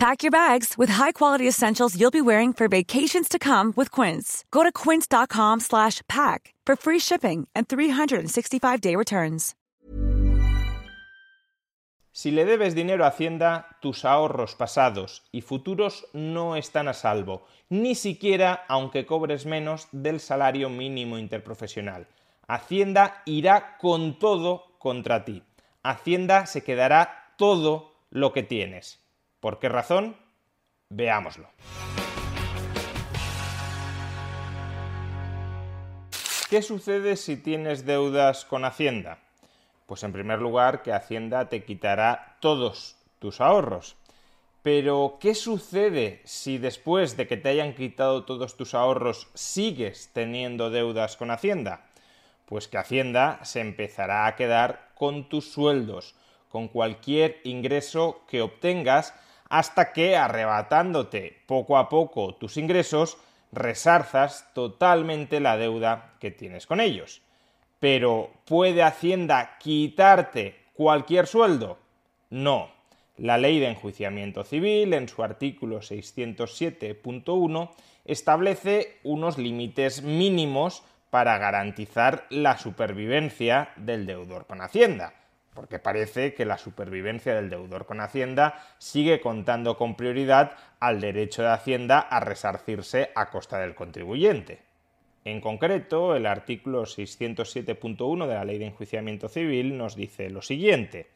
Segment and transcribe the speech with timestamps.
[0.00, 4.46] Pack your bags with high-quality essentials you'll be wearing for vacations to come with Quince.
[4.50, 9.54] Go to quince.com slash pack for free shipping and 365-day returns.
[12.12, 17.46] Si le debes dinero a Hacienda, tus ahorros pasados y futuros no están a salvo,
[17.68, 22.06] ni siquiera aunque cobres menos del salario mínimo interprofesional.
[22.48, 25.42] Hacienda irá con todo contra ti.
[25.82, 28.98] Hacienda se quedará todo lo que tienes.
[29.40, 30.16] ¿Por qué razón?
[30.90, 31.48] Veámoslo.
[36.50, 39.18] ¿Qué sucede si tienes deudas con Hacienda?
[39.86, 43.96] Pues en primer lugar que Hacienda te quitará todos tus ahorros.
[44.62, 50.68] Pero, ¿qué sucede si después de que te hayan quitado todos tus ahorros sigues teniendo
[50.68, 51.86] deudas con Hacienda?
[52.44, 56.14] Pues que Hacienda se empezará a quedar con tus sueldos,
[56.50, 59.14] con cualquier ingreso que obtengas
[59.50, 63.18] hasta que, arrebatándote poco a poco tus ingresos,
[63.52, 67.20] resarzas totalmente la deuda que tienes con ellos.
[67.80, 71.78] Pero, ¿puede Hacienda quitarte cualquier sueldo?
[72.30, 72.70] No.
[73.16, 77.70] La ley de enjuiciamiento civil, en su artículo 607.1,
[78.04, 85.19] establece unos límites mínimos para garantizar la supervivencia del deudor con Hacienda
[85.54, 91.42] porque parece que la supervivencia del deudor con Hacienda sigue contando con prioridad al derecho
[91.42, 94.60] de Hacienda a resarcirse a costa del contribuyente.
[95.24, 101.08] En concreto, el artículo 607.1 de la Ley de Enjuiciamiento Civil nos dice lo siguiente.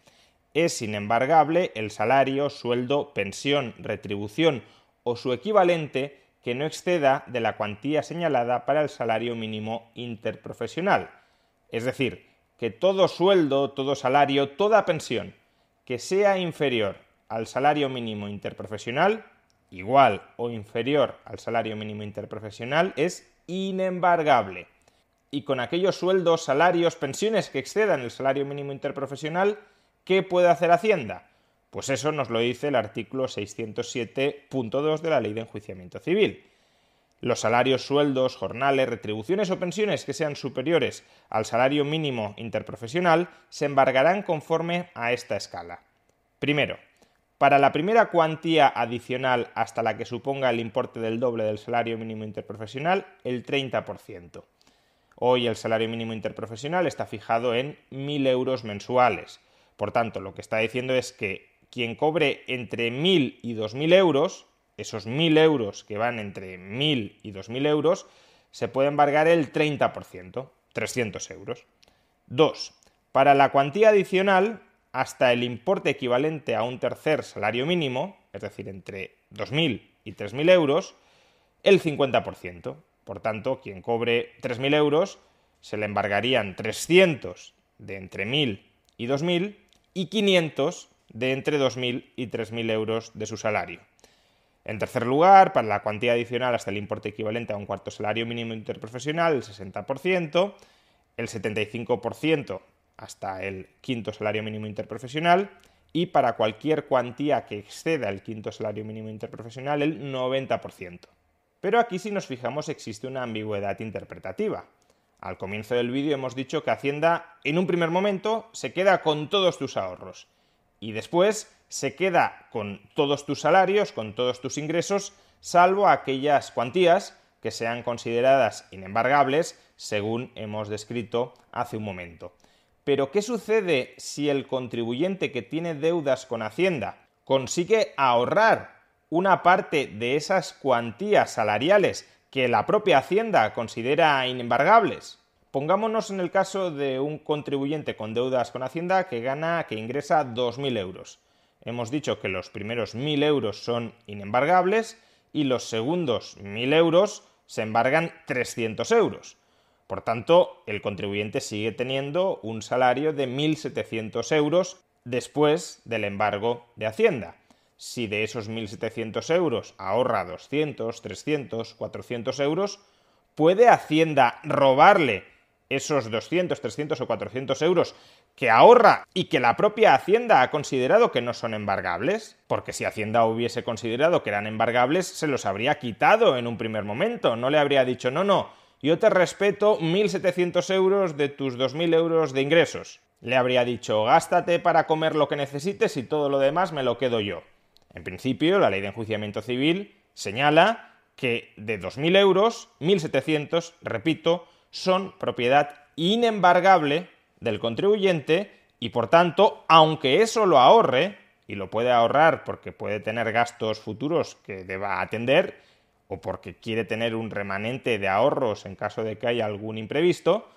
[0.53, 4.63] Es inembargable el salario, sueldo, pensión, retribución
[5.05, 11.11] o su equivalente que no exceda de la cuantía señalada para el salario mínimo interprofesional.
[11.71, 15.35] Es decir, que todo sueldo, todo salario, toda pensión
[15.85, 16.97] que sea inferior
[17.29, 19.25] al salario mínimo interprofesional,
[19.71, 24.67] igual o inferior al salario mínimo interprofesional, es inembargable.
[25.31, 29.59] Y con aquellos sueldos, salarios, pensiones que excedan el salario mínimo interprofesional,
[30.05, 31.29] ¿qué puede hacer Hacienda?
[31.71, 36.45] Pues eso nos lo dice el artículo 607.2 de la Ley de Enjuiciamiento Civil
[37.25, 43.65] los salarios, sueldos, jornales, retribuciones o pensiones que sean superiores al salario mínimo interprofesional se
[43.65, 45.81] embargarán conforme a esta escala.
[46.39, 46.77] Primero,
[47.39, 51.97] para la primera cuantía adicional hasta la que suponga el importe del doble del salario
[51.97, 54.45] mínimo interprofesional, el 30%.
[55.17, 59.41] Hoy el salario mínimo interprofesional está fijado en 1.000 euros mensuales.
[59.79, 64.47] Por tanto, lo que está diciendo es que quien cobre entre 1.000 y 2.000 euros,
[64.77, 68.07] esos 1.000 euros que van entre 1.000 y 2.000 euros,
[68.51, 71.67] se puede embargar el 30%, 300 euros.
[72.27, 72.75] 2.
[73.13, 74.61] Para la cuantía adicional,
[74.93, 80.51] hasta el importe equivalente a un tercer salario mínimo, es decir, entre 2.000 y 3.000
[80.51, 80.95] euros,
[81.63, 82.77] el 50%.
[83.05, 85.19] Por tanto, quien cobre 3.000 euros,
[85.61, 88.63] se le embargarían 300 de entre 1.000
[88.97, 89.57] y 2.000
[89.95, 93.81] y 500 de entre 2.000 y 3.000 euros de su salario.
[94.65, 98.25] En tercer lugar, para la cuantía adicional hasta el importe equivalente a un cuarto salario
[98.25, 100.55] mínimo interprofesional, el 60%,
[101.17, 102.61] el 75%
[102.97, 105.51] hasta el quinto salario mínimo interprofesional
[105.93, 111.01] y para cualquier cuantía que exceda el quinto salario mínimo interprofesional, el 90%.
[111.61, 114.65] Pero aquí si nos fijamos existe una ambigüedad interpretativa.
[115.21, 119.31] Al comienzo del vídeo hemos dicho que Hacienda en un primer momento se queda con
[119.31, 120.27] todos tus ahorros
[120.81, 127.19] y después se queda con todos tus salarios, con todos tus ingresos, salvo aquellas cuantías
[127.43, 132.33] que sean consideradas inembargables, según hemos descrito hace un momento.
[132.85, 138.81] Pero, ¿qué sucede si el contribuyente que tiene deudas con Hacienda consigue ahorrar
[139.11, 145.19] una parte de esas cuantías salariales que la propia Hacienda considera inembargables?
[145.51, 150.25] Pongámonos en el caso de un contribuyente con deudas con Hacienda que gana, que ingresa
[150.25, 151.24] 2.000 euros
[151.65, 154.99] hemos dicho que los primeros 1.000 euros son inembargables
[155.33, 159.37] y los segundos 1.000 euros se embargan 300 euros.
[159.87, 166.87] Por tanto, el contribuyente sigue teniendo un salario de 1.700 euros después del embargo de
[166.87, 167.37] Hacienda.
[167.77, 172.81] Si de esos 1.700 euros ahorra 200, 300, 400 euros,
[173.35, 175.25] ¿puede Hacienda robarle
[175.69, 177.95] esos 200, 300 o 400 euros
[178.37, 182.85] que ahorra y que la propia Hacienda ha considerado que no son embargables, porque si
[182.85, 187.51] Hacienda hubiese considerado que eran embargables, se los habría quitado en un primer momento, no
[187.51, 188.51] le habría dicho, no, no,
[188.83, 193.01] yo te respeto 1.700 euros de tus 2.000 euros de ingresos.
[193.23, 196.99] Le habría dicho, gástate para comer lo que necesites y todo lo demás me lo
[196.99, 197.43] quedo yo.
[197.95, 205.13] En principio, la ley de enjuiciamiento civil señala que de 2.000 euros, 1.700, repito, son
[205.19, 208.51] propiedad inembargable del contribuyente
[208.81, 211.17] y por tanto, aunque eso lo ahorre,
[211.47, 215.61] y lo puede ahorrar porque puede tener gastos futuros que deba atender,
[216.09, 220.51] o porque quiere tener un remanente de ahorros en caso de que haya algún imprevisto,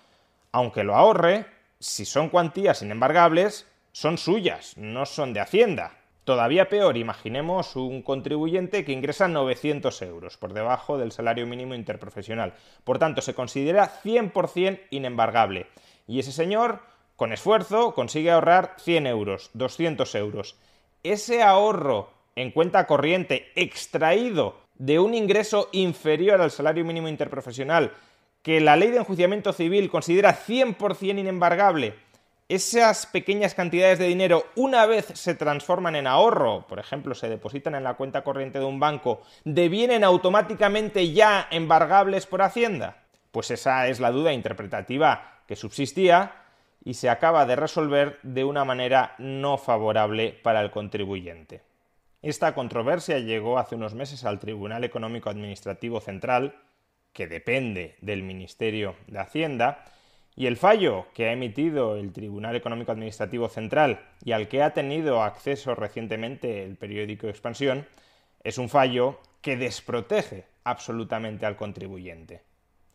[0.51, 1.45] aunque lo ahorre,
[1.79, 5.91] si son cuantías inembargables, son suyas, no son de Hacienda.
[6.27, 12.53] Todavía peor, imaginemos un contribuyente que ingresa 900 euros por debajo del salario mínimo interprofesional.
[12.83, 15.67] Por tanto, se considera 100% inembargable.
[16.05, 16.81] Y ese señor,
[17.15, 20.57] con esfuerzo, consigue ahorrar 100 euros, 200 euros.
[21.01, 27.93] Ese ahorro en cuenta corriente extraído de un ingreso inferior al salario mínimo interprofesional
[28.41, 31.95] que la ley de enjuiciamiento civil considera 100% inembargable
[32.49, 37.75] esas pequeñas cantidades de dinero, una vez se transforman en ahorro, por ejemplo, se depositan
[37.75, 43.03] en la cuenta corriente de un banco, devienen automáticamente ya embargables por Hacienda?
[43.31, 46.43] Pues esa es la duda interpretativa que subsistía
[46.83, 51.61] y se acaba de resolver de una manera no favorable para el contribuyente.
[52.21, 56.55] Esta controversia llegó hace unos meses al Tribunal Económico Administrativo Central,
[57.11, 59.83] que depende del Ministerio de Hacienda,
[60.37, 64.71] y el fallo que ha emitido el Tribunal Económico Administrativo Central y al que ha
[64.71, 67.87] tenido acceso recientemente el periódico Expansión
[68.43, 72.43] es un fallo que desprotege absolutamente al contribuyente.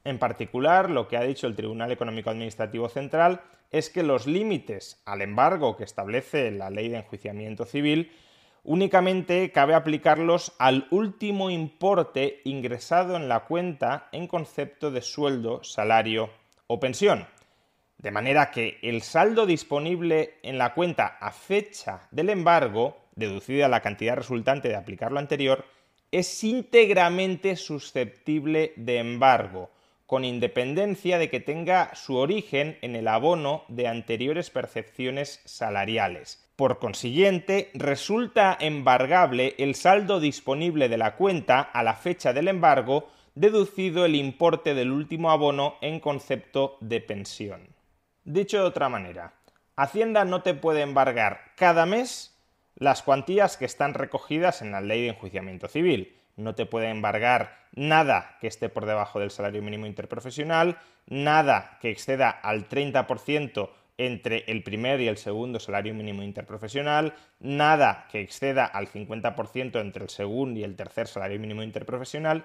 [0.04, 3.40] En particular, lo que ha dicho el Tribunal Económico Administrativo Central
[3.72, 8.12] es que los límites al embargo que establece la ley de enjuiciamiento civil
[8.62, 16.30] únicamente cabe aplicarlos al último importe ingresado en la cuenta en concepto de sueldo, salario
[16.72, 17.26] o pensión.
[17.98, 23.82] De manera que el saldo disponible en la cuenta a fecha del embargo, deducida la
[23.82, 25.66] cantidad resultante de aplicar lo anterior,
[26.10, 29.70] es íntegramente susceptible de embargo,
[30.06, 36.50] con independencia de que tenga su origen en el abono de anteriores percepciones salariales.
[36.56, 43.08] Por consiguiente, resulta embargable el saldo disponible de la cuenta a la fecha del embargo
[43.34, 47.68] deducido el importe del último abono en concepto de pensión.
[48.24, 49.34] Dicho de otra manera,
[49.74, 52.38] Hacienda no te puede embargar cada mes
[52.76, 56.16] las cuantías que están recogidas en la ley de enjuiciamiento civil.
[56.36, 61.90] No te puede embargar nada que esté por debajo del salario mínimo interprofesional, nada que
[61.90, 68.64] exceda al 30% entre el primer y el segundo salario mínimo interprofesional, nada que exceda
[68.64, 72.44] al 50% entre el segundo y el tercer salario mínimo interprofesional,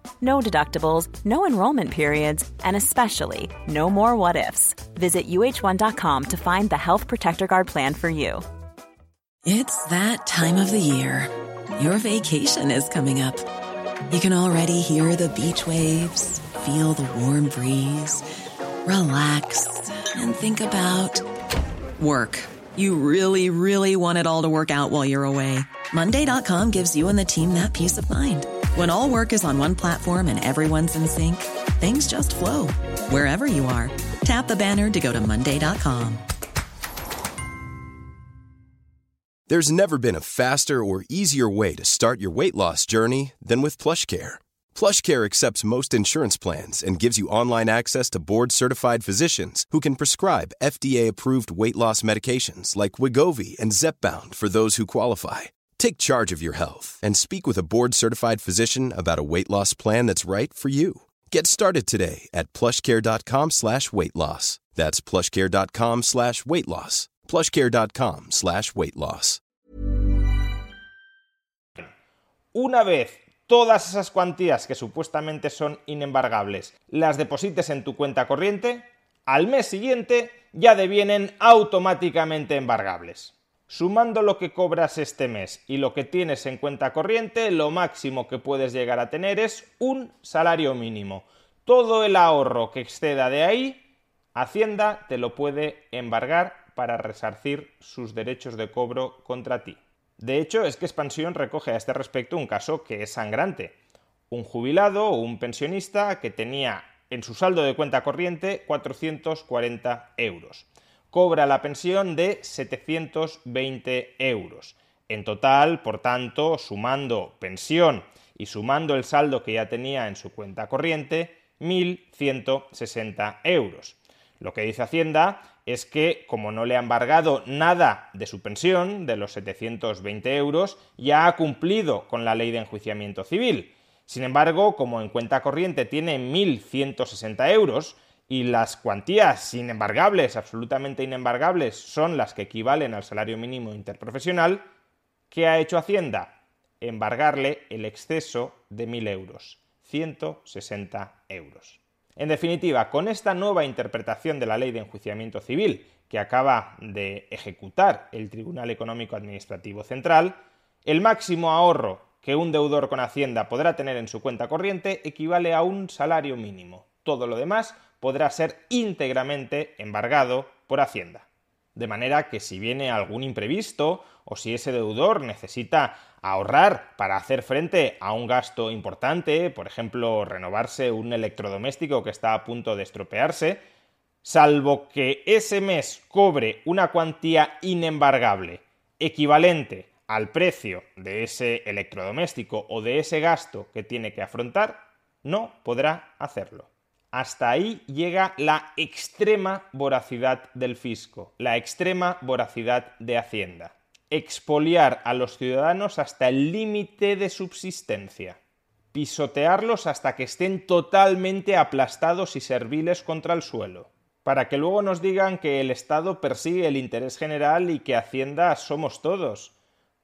[0.23, 4.75] No deductibles, no enrollment periods, and especially no more what ifs.
[4.95, 8.41] Visit uh1.com to find the Health Protector Guard plan for you.
[9.43, 11.27] It's that time of the year.
[11.79, 13.35] Your vacation is coming up.
[14.11, 18.21] You can already hear the beach waves, feel the warm breeze,
[18.85, 21.19] relax, and think about
[21.99, 22.39] work.
[22.75, 25.57] You really, really want it all to work out while you're away.
[25.93, 28.45] Monday.com gives you and the team that peace of mind.
[28.75, 31.35] When all work is on one platform and everyone's in sync,
[31.81, 32.67] things just flow
[33.09, 33.91] wherever you are.
[34.23, 36.17] Tap the banner to go to Monday.com.
[39.47, 43.61] There's never been a faster or easier way to start your weight loss journey than
[43.61, 44.35] with PlushCare.
[44.73, 49.81] PlushCare accepts most insurance plans and gives you online access to board certified physicians who
[49.81, 55.51] can prescribe FDA approved weight loss medications like Wigovi and Zepbound for those who qualify
[55.81, 59.49] Take charge of your health and speak with a board certified physician about a weight
[59.49, 61.01] loss plan that's right for you.
[61.31, 64.59] Get started today at plushcare.com slash weight loss.
[64.75, 67.09] That's plushcare.com slash weight loss.
[67.27, 69.39] Plushcare.com slash weight loss.
[72.53, 73.09] Una vez
[73.47, 78.83] todas esas cuantías que supuestamente son inembargables las deposites en tu cuenta corriente,
[79.25, 83.33] al mes siguiente ya devienen automáticamente embargables.
[83.73, 88.27] Sumando lo que cobras este mes y lo que tienes en cuenta corriente, lo máximo
[88.27, 91.23] que puedes llegar a tener es un salario mínimo.
[91.63, 93.97] Todo el ahorro que exceda de ahí,
[94.33, 99.77] Hacienda te lo puede embargar para resarcir sus derechos de cobro contra ti.
[100.17, 103.73] De hecho, es que Expansión recoge a este respecto un caso que es sangrante.
[104.29, 110.65] Un jubilado o un pensionista que tenía en su saldo de cuenta corriente 440 euros.
[111.11, 114.77] Cobra la pensión de 720 euros.
[115.09, 118.05] En total, por tanto, sumando pensión
[118.37, 123.97] y sumando el saldo que ya tenía en su cuenta corriente, 1.160 euros.
[124.39, 129.05] Lo que dice Hacienda es que, como no le ha embargado nada de su pensión,
[129.05, 133.75] de los 720 euros, ya ha cumplido con la ley de enjuiciamiento civil.
[134.05, 137.97] Sin embargo, como en cuenta corriente tiene 1.160 euros
[138.31, 144.63] y las cuantías inembargables, absolutamente inembargables, son las que equivalen al salario mínimo interprofesional,
[145.27, 146.45] ¿qué ha hecho Hacienda?
[146.79, 151.81] Embargarle el exceso de 1.000 euros, 160 euros.
[152.15, 157.27] En definitiva, con esta nueva interpretación de la ley de enjuiciamiento civil que acaba de
[157.31, 160.37] ejecutar el Tribunal Económico Administrativo Central,
[160.85, 165.53] el máximo ahorro que un deudor con Hacienda podrá tener en su cuenta corriente equivale
[165.53, 166.90] a un salario mínimo.
[167.03, 171.27] Todo lo demás podrá ser íntegramente embargado por Hacienda.
[171.73, 177.41] De manera que si viene algún imprevisto o si ese deudor necesita ahorrar para hacer
[177.41, 182.83] frente a un gasto importante, por ejemplo, renovarse un electrodoméstico que está a punto de
[182.83, 183.59] estropearse,
[184.21, 188.61] salvo que ese mes cobre una cuantía inembargable
[188.99, 194.87] equivalente al precio de ese electrodoméstico o de ese gasto que tiene que afrontar,
[195.23, 196.70] no podrá hacerlo.
[197.11, 203.75] Hasta ahí llega la extrema voracidad del fisco, la extrema voracidad de Hacienda.
[204.09, 208.39] Expoliar a los ciudadanos hasta el límite de subsistencia.
[208.93, 213.89] Pisotearlos hasta que estén totalmente aplastados y serviles contra el suelo.
[214.23, 218.55] Para que luego nos digan que el Estado persigue el interés general y que Hacienda
[218.55, 219.51] somos todos.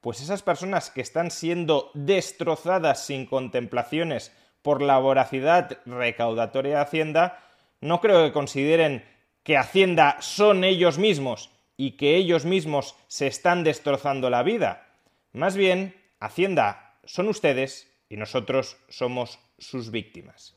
[0.02, 4.30] Pues esas personas que están siendo destrozadas sin contemplaciones
[4.62, 7.40] por la voracidad recaudatoria de Hacienda,
[7.80, 9.04] no creo que consideren
[9.42, 14.86] que Hacienda son ellos mismos y que ellos mismos se están destrozando la vida.
[15.32, 20.56] Más bien, Hacienda son ustedes y nosotros somos sus víctimas.